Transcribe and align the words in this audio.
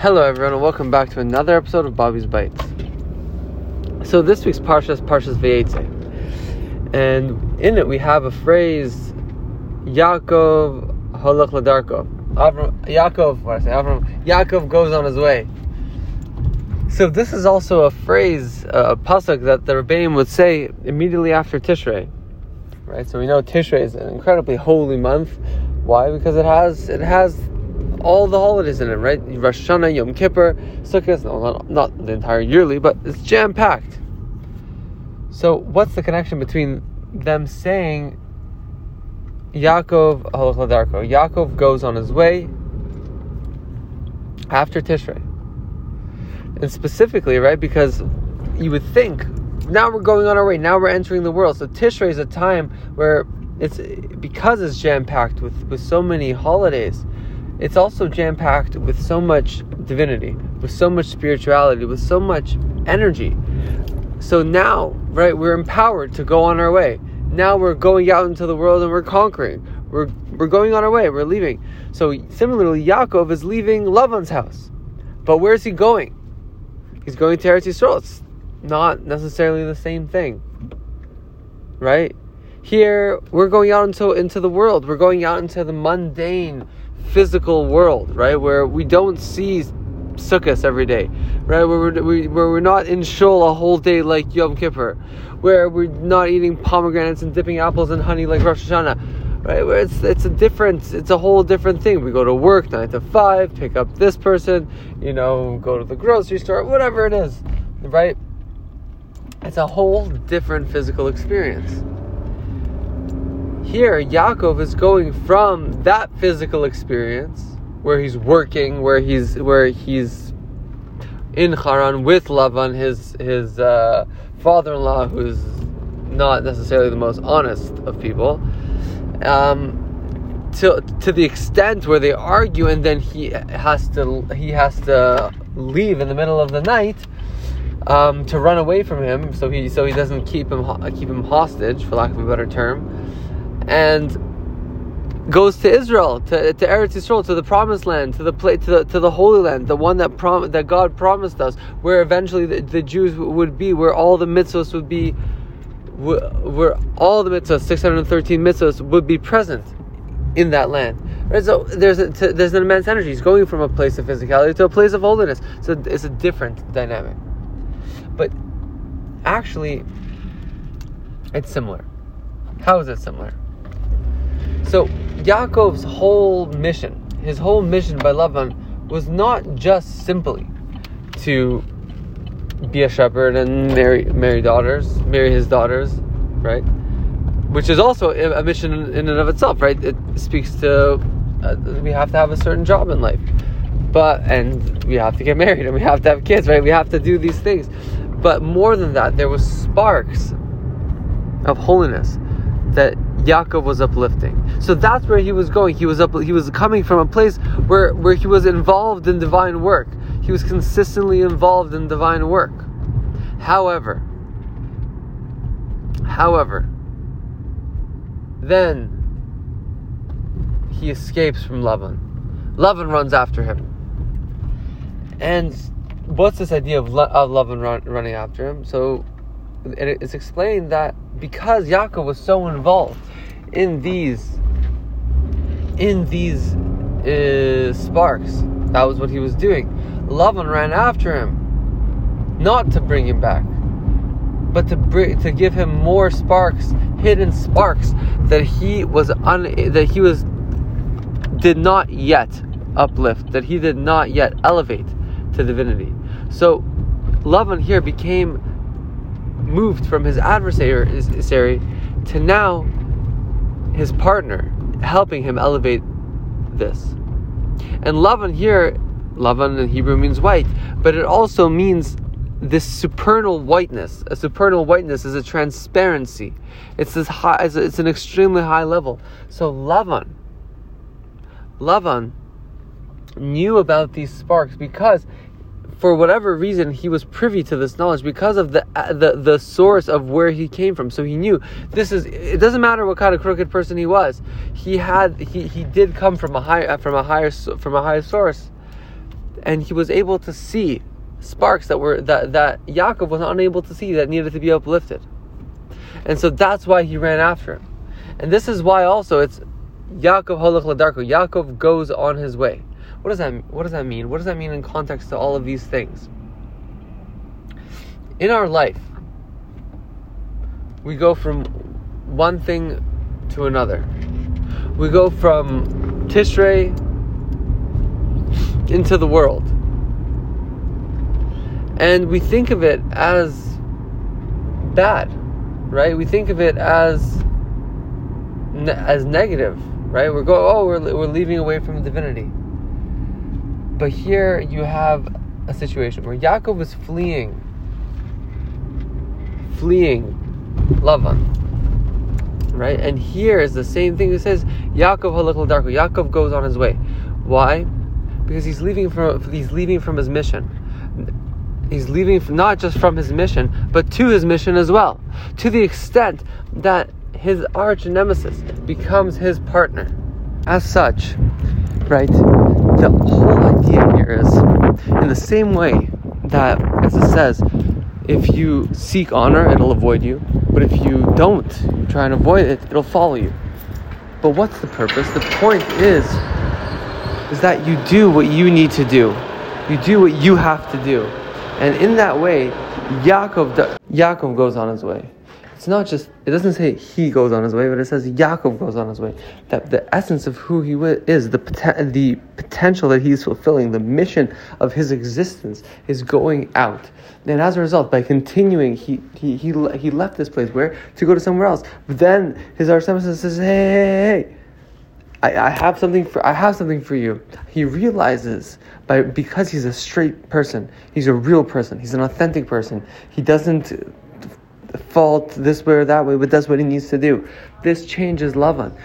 Hello, 0.00 0.22
everyone, 0.22 0.52
and 0.52 0.62
welcome 0.62 0.92
back 0.92 1.10
to 1.10 1.18
another 1.18 1.56
episode 1.56 1.84
of 1.84 1.96
Bobby's 1.96 2.24
Bites. 2.24 2.64
So 4.08 4.22
this 4.22 4.44
week's 4.44 4.60
parsha 4.60 4.90
is 4.90 5.00
Parshas 5.00 5.34
Vayetze, 5.34 6.94
and 6.94 7.60
in 7.60 7.76
it 7.76 7.88
we 7.88 7.98
have 7.98 8.22
a 8.22 8.30
phrase, 8.30 9.12
Yaakov 9.86 11.18
holach 11.18 11.50
ladarko. 11.50 12.06
Avram, 12.34 12.80
Yaakov, 12.86 13.42
what 13.42 13.60
I 13.60 13.64
say, 13.64 13.70
Avram, 13.70 14.24
Yaakov 14.24 14.68
goes 14.68 14.92
on 14.92 15.04
his 15.04 15.16
way. 15.16 15.48
So 16.88 17.10
this 17.10 17.32
is 17.32 17.44
also 17.44 17.80
a 17.80 17.90
phrase, 17.90 18.66
a 18.68 18.94
pasuk 18.94 19.42
that 19.46 19.66
the 19.66 19.82
Rebbeim 19.82 20.14
would 20.14 20.28
say 20.28 20.70
immediately 20.84 21.32
after 21.32 21.58
Tishrei, 21.58 22.08
right? 22.86 23.04
So 23.04 23.18
we 23.18 23.26
know 23.26 23.42
Tishrei 23.42 23.80
is 23.80 23.96
an 23.96 24.08
incredibly 24.10 24.54
holy 24.54 24.96
month. 24.96 25.40
Why? 25.82 26.12
Because 26.12 26.36
it 26.36 26.44
has 26.44 26.88
it 26.88 27.00
has 27.00 27.36
all 28.00 28.26
the 28.26 28.38
holidays 28.38 28.80
in 28.80 28.90
it, 28.90 28.96
right? 28.96 29.20
Rosh 29.24 29.68
Hashanah, 29.68 29.94
Yom 29.94 30.14
Kippur, 30.14 30.54
Sukkot, 30.82 31.24
no, 31.24 31.40
not, 31.40 31.70
not 31.70 32.06
the 32.06 32.12
entire 32.12 32.40
yearly, 32.40 32.78
but 32.78 32.96
it's 33.04 33.20
jam 33.22 33.54
packed. 33.54 33.98
So, 35.30 35.56
what's 35.56 35.94
the 35.94 36.02
connection 36.02 36.38
between 36.38 36.82
them 37.12 37.46
saying 37.46 38.18
Yaakov 39.52 40.22
Halach 40.32 40.56
ladarko? 40.56 41.08
Yaakov 41.08 41.56
goes 41.56 41.84
on 41.84 41.94
his 41.94 42.12
way 42.12 42.48
after 44.50 44.80
Tishrei. 44.80 45.22
And 46.60 46.72
specifically, 46.72 47.38
right, 47.38 47.60
because 47.60 48.02
you 48.56 48.70
would 48.70 48.82
think 48.94 49.26
now 49.68 49.90
we're 49.90 50.00
going 50.00 50.26
on 50.26 50.36
our 50.36 50.46
way, 50.46 50.58
now 50.58 50.78
we're 50.78 50.88
entering 50.88 51.22
the 51.22 51.30
world. 51.30 51.58
So 51.58 51.66
Tishrei 51.66 52.08
is 52.08 52.18
a 52.18 52.26
time 52.26 52.70
where 52.94 53.26
it's 53.60 53.78
because 54.16 54.60
it's 54.60 54.78
jam 54.78 55.04
packed 55.04 55.40
with, 55.40 55.54
with 55.68 55.80
so 55.80 56.02
many 56.02 56.32
holidays 56.32 57.04
it's 57.60 57.76
also 57.76 58.08
jam 58.08 58.36
packed 58.36 58.76
with 58.76 59.00
so 59.00 59.20
much 59.20 59.62
divinity, 59.84 60.32
with 60.60 60.70
so 60.70 60.88
much 60.88 61.06
spirituality, 61.06 61.84
with 61.84 62.00
so 62.00 62.20
much 62.20 62.56
energy. 62.86 63.36
So 64.20 64.42
now, 64.42 64.88
right, 65.10 65.36
we're 65.36 65.54
empowered 65.54 66.12
to 66.14 66.24
go 66.24 66.42
on 66.42 66.60
our 66.60 66.70
way. 66.70 67.00
Now 67.30 67.56
we're 67.56 67.74
going 67.74 68.10
out 68.10 68.26
into 68.26 68.46
the 68.46 68.56
world 68.56 68.82
and 68.82 68.90
we're 68.90 69.02
conquering. 69.02 69.66
We're 69.90 70.08
we're 70.32 70.46
going 70.46 70.74
on 70.74 70.84
our 70.84 70.90
way. 70.90 71.08
We're 71.10 71.24
leaving. 71.24 71.62
So 71.92 72.14
similarly, 72.28 72.84
Yaakov 72.84 73.30
is 73.30 73.44
leaving 73.44 73.84
Lavan's 73.84 74.30
house, 74.30 74.70
but 75.24 75.38
where 75.38 75.52
is 75.52 75.64
he 75.64 75.70
going? 75.70 76.14
He's 77.04 77.16
going 77.16 77.38
to 77.38 77.48
Eretz 77.48 77.66
Yisrael. 77.66 77.98
It's 77.98 78.22
not 78.62 79.02
necessarily 79.04 79.64
the 79.64 79.74
same 79.74 80.06
thing, 80.06 80.42
right? 81.78 82.14
Here 82.62 83.18
we're 83.30 83.48
going 83.48 83.70
out 83.70 83.84
into 83.84 84.12
into 84.12 84.40
the 84.40 84.50
world. 84.50 84.86
We're 84.86 84.96
going 84.96 85.24
out 85.24 85.38
into 85.38 85.64
the 85.64 85.72
mundane 85.72 86.68
physical 87.06 87.66
world, 87.66 88.14
right? 88.14 88.36
Where 88.36 88.66
we 88.66 88.84
don't 88.84 89.18
see 89.18 89.64
sukkahs 90.14 90.64
every 90.64 90.86
day, 90.86 91.08
right? 91.44 91.64
Where 91.64 91.78
we're, 91.78 92.02
we, 92.02 92.28
where 92.28 92.50
we're 92.50 92.60
not 92.60 92.86
in 92.86 93.02
shul 93.02 93.48
a 93.48 93.54
whole 93.54 93.78
day 93.78 94.02
like 94.02 94.34
Yom 94.34 94.56
Kippur, 94.56 94.94
where 95.40 95.68
we're 95.68 95.86
not 95.86 96.28
eating 96.28 96.56
pomegranates 96.56 97.22
and 97.22 97.34
dipping 97.34 97.58
apples 97.58 97.90
in 97.90 98.00
honey 98.00 98.26
like 98.26 98.42
Rosh 98.42 98.68
Hashanah, 98.68 99.44
right? 99.44 99.64
Where 99.64 99.78
it's 99.78 100.02
it's 100.02 100.24
a 100.24 100.30
different, 100.30 100.92
it's 100.92 101.10
a 101.10 101.18
whole 101.18 101.42
different 101.42 101.82
thing. 101.82 102.04
We 102.04 102.10
go 102.10 102.24
to 102.24 102.34
work 102.34 102.70
nine 102.70 102.88
to 102.90 103.00
five, 103.00 103.54
pick 103.54 103.76
up 103.76 103.94
this 103.96 104.16
person, 104.16 104.68
you 105.00 105.12
know, 105.12 105.58
go 105.62 105.78
to 105.78 105.84
the 105.84 105.96
grocery 105.96 106.38
store, 106.38 106.64
whatever 106.64 107.06
it 107.06 107.12
is, 107.12 107.40
right? 107.80 108.16
It's 109.42 109.56
a 109.56 109.66
whole 109.66 110.06
different 110.06 110.70
physical 110.70 111.06
experience. 111.06 111.82
Here, 113.68 114.02
Yaakov 114.02 114.62
is 114.62 114.74
going 114.74 115.12
from 115.12 115.82
that 115.82 116.10
physical 116.18 116.64
experience 116.64 117.44
where 117.82 118.00
he's 118.00 118.16
working, 118.16 118.80
where 118.80 118.98
he's 118.98 119.36
where 119.38 119.66
he's 119.66 120.32
in 121.34 121.52
Haran 121.52 122.02
with 122.02 122.28
Lavan, 122.28 122.74
his 122.74 123.14
his 123.20 123.60
uh, 123.60 124.06
father-in-law, 124.38 125.08
who's 125.08 125.44
not 126.08 126.44
necessarily 126.44 126.88
the 126.88 126.96
most 126.96 127.20
honest 127.22 127.74
of 127.80 128.00
people. 128.00 128.40
Um, 129.22 130.50
to 130.60 130.80
to 131.00 131.12
the 131.12 131.24
extent 131.24 131.86
where 131.86 131.98
they 131.98 132.12
argue, 132.12 132.68
and 132.68 132.82
then 132.82 133.00
he 133.00 133.32
has 133.50 133.86
to 133.90 134.22
he 134.34 134.50
has 134.50 134.80
to 134.80 135.30
leave 135.56 136.00
in 136.00 136.08
the 136.08 136.14
middle 136.14 136.40
of 136.40 136.52
the 136.52 136.62
night 136.62 136.96
um, 137.86 138.24
to 138.24 138.38
run 138.38 138.56
away 138.56 138.82
from 138.82 139.04
him, 139.04 139.34
so 139.34 139.50
he 139.50 139.68
so 139.68 139.84
he 139.84 139.92
doesn't 139.92 140.24
keep 140.24 140.50
him 140.50 140.64
keep 140.96 141.10
him 141.10 141.22
hostage, 141.22 141.84
for 141.84 141.96
lack 141.96 142.12
of 142.12 142.18
a 142.18 142.26
better 142.26 142.46
term 142.46 142.98
and 143.68 144.16
goes 145.30 145.58
to 145.58 145.70
Israel, 145.70 146.20
to, 146.20 146.54
to 146.54 146.66
Eretz 146.66 146.94
Yisrael, 146.94 147.22
to 147.26 147.34
the 147.34 147.42
Promised 147.42 147.84
Land, 147.84 148.14
to 148.14 148.22
the 148.22 148.32
to 148.32 148.58
the 148.58 148.84
to 148.84 148.98
the 148.98 149.10
Holy 149.10 149.40
Land, 149.40 149.68
the 149.68 149.76
one 149.76 149.98
that 149.98 150.16
prom- 150.16 150.50
that 150.50 150.66
God 150.66 150.96
promised 150.96 151.40
us, 151.40 151.54
where 151.82 152.00
eventually 152.00 152.46
the, 152.46 152.62
the 152.62 152.82
Jews 152.82 153.14
would 153.14 153.58
be, 153.58 153.74
where 153.74 153.94
all 153.94 154.16
the 154.16 154.26
mitzvahs 154.26 154.72
would 154.72 154.88
be, 154.88 155.10
where 155.98 156.78
all 156.96 157.22
the 157.24 157.30
mitzvahs, 157.30 157.60
six 157.60 157.82
hundred 157.82 158.06
thirteen 158.06 158.40
mitzvahs, 158.40 158.80
would 158.80 159.06
be 159.06 159.18
present 159.18 159.66
in 160.34 160.50
that 160.50 160.70
land. 160.70 160.98
Right? 161.30 161.44
So 161.44 161.64
there's 161.64 161.98
a, 161.98 162.10
to, 162.10 162.32
there's 162.32 162.54
an 162.54 162.62
immense 162.62 162.88
energy. 162.88 163.10
He's 163.10 163.20
going 163.20 163.44
from 163.44 163.60
a 163.60 163.68
place 163.68 163.98
of 163.98 164.06
physicality 164.06 164.54
to 164.56 164.64
a 164.64 164.68
place 164.70 164.94
of 164.94 165.02
holiness. 165.02 165.42
So 165.60 165.72
it's 165.84 166.04
a 166.04 166.08
different 166.08 166.72
dynamic, 166.72 167.16
but 168.16 168.32
actually, 169.26 169.84
it's 171.34 171.50
similar. 171.52 171.84
How 172.62 172.78
is 172.78 172.88
it 172.88 172.98
similar? 172.98 173.34
So 174.68 174.86
Yaakov's 175.24 175.82
whole 175.82 176.46
mission, 176.46 177.02
his 177.22 177.38
whole 177.38 177.62
mission 177.62 177.96
by 177.96 178.12
Lavan, 178.12 178.54
was 178.88 179.08
not 179.08 179.54
just 179.54 180.04
simply 180.04 180.46
to 181.22 181.62
be 182.70 182.82
a 182.82 182.88
shepherd 182.88 183.34
and 183.34 183.74
marry 183.74 184.04
marry 184.04 184.42
daughters, 184.42 185.00
marry 185.04 185.30
his 185.30 185.46
daughters, 185.46 185.94
right? 186.42 186.60
Which 187.50 187.70
is 187.70 187.78
also 187.78 188.10
a 188.10 188.42
mission 188.42 188.72
in 188.92 189.08
and 189.08 189.18
of 189.18 189.28
itself, 189.28 189.62
right? 189.62 189.82
It 189.82 189.96
speaks 190.16 190.54
to 190.56 191.00
uh, 191.42 191.56
we 191.82 191.90
have 191.90 192.10
to 192.10 192.18
have 192.18 192.30
a 192.30 192.36
certain 192.36 192.66
job 192.66 192.90
in 192.90 193.00
life, 193.00 193.20
but 193.90 194.20
and 194.24 194.84
we 194.84 194.96
have 194.96 195.16
to 195.16 195.24
get 195.24 195.38
married 195.38 195.64
and 195.64 195.74
we 195.74 195.80
have 195.80 196.02
to 196.02 196.10
have 196.10 196.24
kids, 196.24 196.46
right? 196.46 196.62
We 196.62 196.70
have 196.70 196.90
to 196.90 196.98
do 196.98 197.16
these 197.16 197.38
things, 197.38 197.70
but 198.20 198.42
more 198.42 198.76
than 198.76 198.92
that, 198.92 199.16
there 199.16 199.30
was 199.30 199.50
sparks 199.50 200.34
of 201.46 201.56
holiness 201.56 202.18
that 202.72 202.98
Yaakov 203.28 203.62
was 203.62 203.80
uplifting. 203.80 204.34
So 204.60 204.74
that's 204.74 205.04
where 205.06 205.18
he 205.18 205.32
was 205.32 205.50
going. 205.50 205.76
He 205.76 205.84
was 205.84 206.00
up. 206.00 206.18
He 206.22 206.32
was 206.32 206.48
coming 206.50 206.82
from 206.82 206.98
a 206.98 207.06
place 207.06 207.36
where 207.66 207.94
where 207.94 208.14
he 208.14 208.26
was 208.26 208.46
involved 208.46 209.06
in 209.06 209.18
divine 209.18 209.60
work. 209.60 209.88
He 210.22 210.32
was 210.32 210.42
consistently 210.42 211.20
involved 211.20 211.74
in 211.74 211.88
divine 211.88 212.28
work. 212.28 212.52
However, 213.38 214.02
however, 216.06 216.68
then 218.40 218.94
he 220.70 220.90
escapes 220.90 221.42
from 221.44 221.62
Lavan. 221.62 221.98
Lavan 222.56 222.90
runs 222.90 223.12
after 223.12 223.42
him. 223.42 223.74
And 225.20 225.54
what's 226.06 226.38
this 226.38 226.52
idea 226.52 226.78
of, 226.78 226.96
of 226.96 227.30
Lavan 227.30 227.60
run, 227.60 227.82
running 227.84 228.14
after 228.14 228.48
him? 228.48 228.64
So 228.64 229.04
it's 229.64 230.14
explained 230.14 230.70
that 230.72 230.94
because 231.20 231.68
Yaakov 231.68 232.04
was 232.04 232.18
so 232.18 232.48
involved 232.48 233.00
in 233.52 233.82
these 233.82 234.38
in 235.78 236.04
these 236.10 236.54
uh, 236.54 237.72
sparks, 237.72 238.42
that 238.72 238.82
was 238.82 238.98
what 238.98 239.10
he 239.10 239.18
was 239.18 239.34
doing. 239.34 239.68
Lavan 240.08 240.50
ran 240.50 240.72
after 240.72 241.14
him, 241.14 242.36
not 242.38 242.70
to 242.72 242.80
bring 242.80 243.06
him 243.06 243.20
back, 243.20 243.44
but 244.52 244.68
to 244.68 244.76
bring 244.76 245.18
to 245.20 245.30
give 245.30 245.54
him 245.54 245.74
more 245.74 246.10
sparks, 246.10 246.72
hidden 246.98 247.32
sparks 247.32 247.92
that 248.22 248.42
he 248.42 248.84
was 248.84 249.10
un, 249.10 249.42
that 249.72 249.90
he 249.90 250.00
was 250.00 250.24
did 251.38 251.56
not 251.56 251.90
yet 251.90 252.42
uplift, 252.76 253.30
that 253.32 253.44
he 253.44 253.58
did 253.58 253.76
not 253.76 254.10
yet 254.10 254.32
elevate 254.44 254.86
to 255.34 255.44
divinity. 255.44 255.92
So 256.30 256.60
Lavan 257.22 257.60
here 257.60 257.80
became 257.80 258.42
moved 259.48 259.86
from 259.86 260.04
his 260.04 260.18
adversary 260.18 261.60
to 262.06 262.20
now 262.20 262.62
his 263.74 263.92
partner, 263.92 264.52
helping 264.82 265.22
him 265.22 265.38
elevate 265.38 265.82
this. 266.52 266.94
And 267.82 267.96
Lavan 267.96 268.34
here, 268.34 268.72
Lavan 269.14 269.58
in 269.58 269.68
Hebrew 269.68 269.96
means 269.96 270.20
white, 270.20 270.46
but 270.82 270.94
it 270.94 271.04
also 271.04 271.48
means 271.48 271.96
this 272.40 272.64
supernal 272.64 273.40
whiteness. 273.40 274.04
A 274.08 274.16
supernal 274.16 274.64
whiteness 274.64 275.04
is 275.04 275.14
a 275.14 275.22
transparency. 275.22 276.34
It's 276.76 276.94
this 276.94 277.08
high. 277.08 277.38
It's, 277.42 277.78
an 277.78 277.86
extremely 277.86 278.42
high 278.42 278.64
level. 278.64 279.00
So 279.28 279.52
Lavan, 279.52 280.08
Lavan 281.58 282.12
knew 283.16 283.58
about 283.58 283.92
these 283.92 284.12
sparks 284.12 284.56
because 284.56 285.06
for 285.78 285.94
whatever 285.94 286.36
reason, 286.36 286.72
he 286.72 286.88
was 286.88 287.04
privy 287.04 287.42
to 287.44 287.56
this 287.56 287.78
knowledge 287.78 288.02
because 288.02 288.36
of 288.36 288.50
the 288.50 288.66
uh, 288.74 288.92
the 288.92 289.16
the 289.16 289.38
source 289.38 289.88
of 289.88 290.10
where 290.10 290.30
he 290.30 290.48
came 290.48 290.74
from. 290.74 290.90
So 290.90 291.04
he 291.04 291.16
knew 291.16 291.40
this 291.70 291.92
is. 291.92 292.04
It 292.06 292.38
doesn't 292.38 292.60
matter 292.60 292.84
what 292.84 292.98
kind 292.98 293.14
of 293.14 293.20
crooked 293.20 293.50
person 293.50 293.76
he 293.76 293.86
was. 293.86 294.20
He 294.54 294.76
had 294.76 295.20
he 295.20 295.46
he 295.46 295.62
did 295.62 295.94
come 295.94 296.16
from 296.16 296.34
a 296.34 296.40
high 296.40 296.76
from 296.78 296.94
a 296.94 297.02
higher 297.02 297.30
from 297.30 297.74
a 297.76 297.82
higher 297.82 298.02
source, 298.02 298.50
and 299.44 299.62
he 299.62 299.72
was 299.72 299.88
able 299.88 300.18
to 300.20 300.32
see 300.32 300.82
sparks 301.20 301.68
that 301.68 301.78
were 301.78 302.00
that 302.00 302.32
that 302.32 302.64
Yaakov 302.66 303.08
was 303.08 303.20
unable 303.20 303.62
to 303.62 303.74
see 303.74 303.92
that 303.94 304.08
needed 304.08 304.32
to 304.32 304.40
be 304.40 304.50
uplifted. 304.50 305.00
And 306.04 306.18
so 306.18 306.28
that's 306.28 306.66
why 306.66 306.82
he 306.82 306.96
ran 306.96 307.20
after 307.20 307.54
him. 307.54 307.66
And 308.18 308.32
this 308.32 308.48
is 308.48 308.64
why 308.64 308.82
also 308.82 309.20
it's 309.20 309.40
Yaakov 309.94 310.40
holach 310.40 310.64
ladarko. 310.64 311.06
Yaakov 311.06 311.56
goes 311.56 311.92
on 311.92 312.16
his 312.16 312.36
way. 312.36 312.62
What 313.02 313.10
does 313.10 313.18
that 313.18 313.32
what 313.52 313.62
does 313.62 313.72
that 313.72 313.86
mean? 313.86 314.08
What 314.10 314.18
does 314.18 314.26
that 314.26 314.36
mean 314.36 314.52
in 314.52 314.62
context 314.62 315.10
to 315.10 315.18
all 315.18 315.36
of 315.36 315.44
these 315.44 315.62
things? 315.62 316.08
In 318.18 318.30
our 318.30 318.48
life, 318.48 318.80
we 320.82 320.96
go 320.96 321.14
from 321.14 321.44
one 322.06 322.40
thing 322.40 322.84
to 323.30 323.46
another. 323.46 323.86
We 324.76 324.88
go 324.88 325.10
from 325.10 326.08
Tishrei 326.08 326.76
into 328.70 328.98
the 328.98 329.06
world. 329.06 329.46
And 331.80 332.08
we 332.08 332.18
think 332.18 332.50
of 332.50 332.64
it 332.64 332.80
as 332.90 333.56
bad, 334.74 335.08
right? 335.72 335.96
We 335.96 336.04
think 336.04 336.28
of 336.28 336.40
it 336.40 336.58
as 336.58 337.22
as 338.66 339.04
negative, 339.04 339.56
right? 339.92 340.12
We're 340.12 340.24
going, 340.24 340.44
oh, 340.44 340.64
we're, 340.66 340.80
we're 340.80 341.06
leaving 341.06 341.38
away 341.38 341.60
from 341.60 341.82
divinity. 341.84 342.28
But 343.78 343.90
here 343.90 344.40
you 344.40 344.64
have 344.64 345.14
a 345.46 345.54
situation 345.54 346.02
where 346.04 346.16
Yaakov 346.16 346.60
is 346.60 346.74
fleeing, 346.74 347.40
fleeing 349.56 350.14
Lavan, 350.82 352.52
right? 352.52 352.80
And 352.80 352.98
here 352.98 353.38
is 353.38 353.54
the 353.54 353.62
same 353.64 353.96
thing. 353.96 354.12
It 354.12 354.20
says 354.20 354.44
Yaakov 354.44 355.14
halach 355.14 355.36
ladarko. 355.36 355.72
Yaakov 355.72 356.10
goes 356.10 356.32
on 356.32 356.42
his 356.42 356.58
way. 356.58 356.72
Why? 357.24 357.64
Because 358.26 358.44
he's 358.44 358.60
leaving 358.60 358.90
from 358.90 359.30
he's 359.32 359.52
leaving 359.52 359.80
from 359.80 359.96
his 359.96 360.08
mission. 360.08 360.50
He's 361.70 361.88
leaving 361.88 362.22
not 362.34 362.58
just 362.58 362.78
from 362.78 362.96
his 362.96 363.12
mission, 363.12 363.68
but 363.70 363.90
to 363.92 364.08
his 364.08 364.24
mission 364.24 364.56
as 364.56 364.72
well. 364.72 365.00
To 365.38 365.50
the 365.50 365.62
extent 365.62 366.22
that 366.52 366.90
his 367.14 367.46
arch 367.54 367.86
nemesis 367.86 368.38
becomes 368.66 369.16
his 369.16 369.38
partner. 369.38 369.94
As 370.46 370.68
such, 370.68 371.14
right, 371.88 372.10
the 372.10 372.90
whole 372.90 373.47
idea 373.58 373.96
here 373.96 374.20
is 374.22 374.36
in 375.02 375.08
the 375.08 375.14
same 375.14 375.52
way 375.52 375.90
that, 376.24 376.60
as 376.84 376.94
it 376.94 377.08
says, 377.08 377.42
if 378.08 378.34
you 378.34 378.68
seek 378.72 379.12
honor, 379.12 379.50
it'll 379.50 379.72
avoid 379.72 380.02
you. 380.02 380.20
But 380.50 380.62
if 380.62 380.72
you 380.84 381.12
don't 381.16 381.46
you 381.76 381.86
try 381.88 382.04
and 382.04 382.14
avoid 382.14 382.46
it, 382.46 382.62
it'll 382.64 382.82
follow 382.82 383.14
you. 383.14 383.32
But 384.22 384.30
what's 384.30 384.58
the 384.60 384.66
purpose? 384.66 385.08
The 385.10 385.20
point 385.40 385.62
is, 385.74 386.04
is 387.30 387.40
that 387.40 387.66
you 387.66 387.76
do 387.86 388.10
what 388.10 388.26
you 388.26 388.50
need 388.50 388.70
to 388.72 388.84
do. 388.84 389.14
You 389.68 389.76
do 389.78 390.00
what 390.00 390.14
you 390.14 390.34
have 390.36 390.70
to 390.72 390.82
do. 390.84 391.04
And 391.60 391.76
in 391.76 391.96
that 391.96 392.18
way, 392.18 392.50
Yaakov, 393.04 393.78
Yaakov 393.92 394.36
goes 394.36 394.56
on 394.56 394.68
his 394.68 394.82
way. 394.82 395.08
It's 395.58 395.66
not 395.66 395.88
just, 395.88 396.08
it 396.24 396.30
doesn't 396.30 396.52
say 396.52 396.76
he 396.76 397.10
goes 397.10 397.32
on 397.32 397.42
his 397.42 397.52
way, 397.52 397.68
but 397.68 397.80
it 397.80 397.84
says 397.86 398.08
Yaakov 398.08 398.60
goes 398.60 398.76
on 398.76 398.88
his 398.88 399.00
way. 399.00 399.12
That 399.48 399.70
the 399.70 399.92
essence 399.92 400.28
of 400.28 400.36
who 400.36 400.62
he 400.62 400.74
is, 401.10 401.30
the, 401.30 401.38
the 401.92 402.14
potential 402.36 402.88
that 402.90 403.02
he's 403.02 403.24
fulfilling, 403.24 403.72
the 403.72 403.80
mission 403.80 404.32
of 404.60 404.72
his 404.72 404.92
existence 404.92 405.64
is 405.88 406.04
going 406.04 406.48
out. 406.54 406.88
And 407.26 407.40
as 407.40 407.56
a 407.56 407.60
result, 407.60 407.90
by 407.90 408.02
continuing, 408.02 408.76
he, 408.76 409.00
he, 409.16 409.36
he, 409.36 409.50
he 409.50 409.90
left 409.90 410.16
this 410.16 410.28
place 410.28 410.48
where? 410.50 410.78
To 410.94 411.04
go 411.04 411.12
to 411.12 411.18
somewhere 411.18 411.48
else. 411.48 411.64
But 411.88 411.98
then 411.98 412.40
his 412.56 412.68
nemesis 412.68 413.20
says, 413.20 413.38
hey, 413.38 413.44
hey, 413.44 414.24
hey. 414.28 414.36
I, 415.24 415.48
I 415.48 415.50
have 415.50 415.76
something 415.76 416.04
for 416.04 416.24
I 416.24 416.32
have 416.32 416.54
something 416.54 416.80
for 416.80 416.94
you. 416.94 417.20
He 417.50 417.64
realizes 417.64 418.58
by 418.86 419.02
because 419.02 419.48
he's 419.48 419.64
a 419.64 419.72
straight 419.72 420.28
person, 420.28 420.70
he's 420.94 421.08
a 421.08 421.12
real 421.12 421.42
person, 421.42 421.80
he's 421.80 421.94
an 421.94 422.02
authentic 422.02 422.46
person. 422.46 422.86
He 423.10 423.20
doesn't 423.20 423.72
fault 424.76 425.30
this 425.30 425.64
way 425.64 425.74
or 425.74 425.84
that 425.84 426.04
way, 426.04 426.16
but 426.16 426.30
does 426.30 426.48
what 426.48 426.58
he 426.58 426.64
needs 426.64 426.88
to 426.90 426.98
do. 426.98 427.28
This 427.62 427.86
changes 427.86 428.34
Lavan 428.34 428.76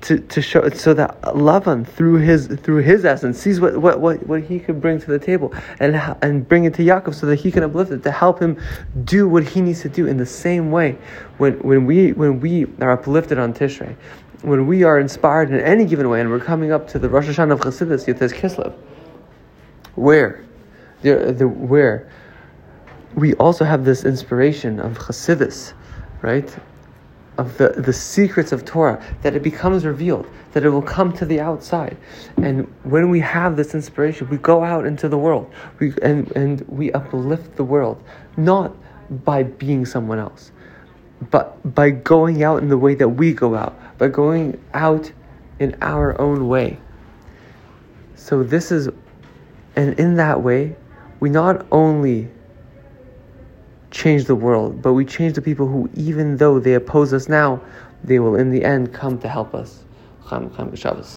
to, 0.00 0.18
to 0.18 0.40
show 0.40 0.68
so 0.70 0.94
that 0.94 1.20
Lavan 1.22 1.86
through 1.86 2.16
his 2.16 2.46
through 2.46 2.82
his 2.82 3.04
essence 3.04 3.38
sees 3.38 3.60
what, 3.60 3.78
what, 3.78 4.00
what, 4.00 4.24
what 4.26 4.42
he 4.42 4.60
could 4.60 4.80
bring 4.80 5.00
to 5.00 5.06
the 5.06 5.18
table 5.18 5.52
and 5.80 5.96
and 6.22 6.46
bring 6.46 6.64
it 6.64 6.74
to 6.74 6.82
Yaakov 6.82 7.14
so 7.14 7.26
that 7.26 7.36
he 7.36 7.50
can 7.50 7.64
uplift 7.64 7.90
it 7.90 8.02
to 8.04 8.12
help 8.12 8.40
him 8.40 8.60
do 9.04 9.28
what 9.28 9.42
he 9.42 9.60
needs 9.60 9.80
to 9.82 9.88
do 9.88 10.06
in 10.06 10.16
the 10.16 10.26
same 10.26 10.70
way 10.70 10.96
when 11.38 11.54
when 11.60 11.84
we 11.84 12.12
when 12.12 12.40
we 12.40 12.66
are 12.80 12.92
uplifted 12.92 13.38
on 13.38 13.52
Tishrei 13.52 13.96
when 14.42 14.68
we 14.68 14.84
are 14.84 15.00
inspired 15.00 15.50
in 15.50 15.60
any 15.60 15.84
given 15.84 16.08
way 16.08 16.20
and 16.20 16.30
we're 16.30 16.38
coming 16.38 16.70
up 16.70 16.86
to 16.88 16.98
the 17.00 17.08
Rosh 17.08 17.26
Hashanah 17.26 17.52
of 17.52 17.60
Chassidus 17.60 18.06
Yud 18.06 18.20
Tes 18.20 18.32
Kislev 18.32 18.72
where 19.96 20.44
the, 21.02 21.34
the 21.36 21.48
where 21.48 22.08
we 23.14 23.34
also 23.34 23.64
have 23.64 23.84
this 23.84 24.04
inspiration 24.04 24.80
of 24.80 24.98
Chassidus, 24.98 25.72
right? 26.22 26.56
Of 27.38 27.56
the, 27.56 27.70
the 27.70 27.92
secrets 27.92 28.52
of 28.52 28.64
Torah, 28.64 29.02
that 29.22 29.34
it 29.34 29.42
becomes 29.42 29.84
revealed, 29.84 30.26
that 30.52 30.64
it 30.64 30.70
will 30.70 30.82
come 30.82 31.12
to 31.14 31.24
the 31.24 31.40
outside. 31.40 31.96
And 32.36 32.66
when 32.82 33.10
we 33.10 33.20
have 33.20 33.56
this 33.56 33.74
inspiration, 33.74 34.28
we 34.28 34.38
go 34.38 34.64
out 34.64 34.86
into 34.86 35.08
the 35.08 35.18
world 35.18 35.52
we, 35.78 35.92
and, 36.02 36.30
and 36.32 36.60
we 36.68 36.92
uplift 36.92 37.56
the 37.56 37.64
world, 37.64 38.02
not 38.36 38.74
by 39.24 39.42
being 39.42 39.86
someone 39.86 40.18
else, 40.18 40.50
but 41.30 41.74
by 41.74 41.90
going 41.90 42.42
out 42.42 42.62
in 42.62 42.68
the 42.68 42.78
way 42.78 42.94
that 42.94 43.08
we 43.08 43.32
go 43.32 43.54
out, 43.54 43.76
by 43.98 44.08
going 44.08 44.62
out 44.74 45.10
in 45.58 45.76
our 45.80 46.20
own 46.20 46.48
way. 46.48 46.78
So, 48.14 48.42
this 48.42 48.70
is, 48.70 48.88
and 49.74 49.98
in 49.98 50.16
that 50.16 50.42
way, 50.42 50.76
we 51.20 51.30
not 51.30 51.66
only 51.72 52.28
change 53.90 54.24
the 54.24 54.34
world, 54.34 54.82
but 54.82 54.92
we 54.92 55.04
change 55.04 55.34
the 55.34 55.42
people 55.42 55.66
who, 55.66 55.88
even 55.94 56.36
though 56.36 56.58
they 56.58 56.74
oppose 56.74 57.12
us 57.12 57.28
now, 57.28 57.60
they 58.04 58.18
will 58.18 58.36
in 58.36 58.50
the 58.50 58.64
end 58.64 58.92
come 58.92 59.18
to 59.18 59.28
help 59.28 59.54
us. 59.54 59.82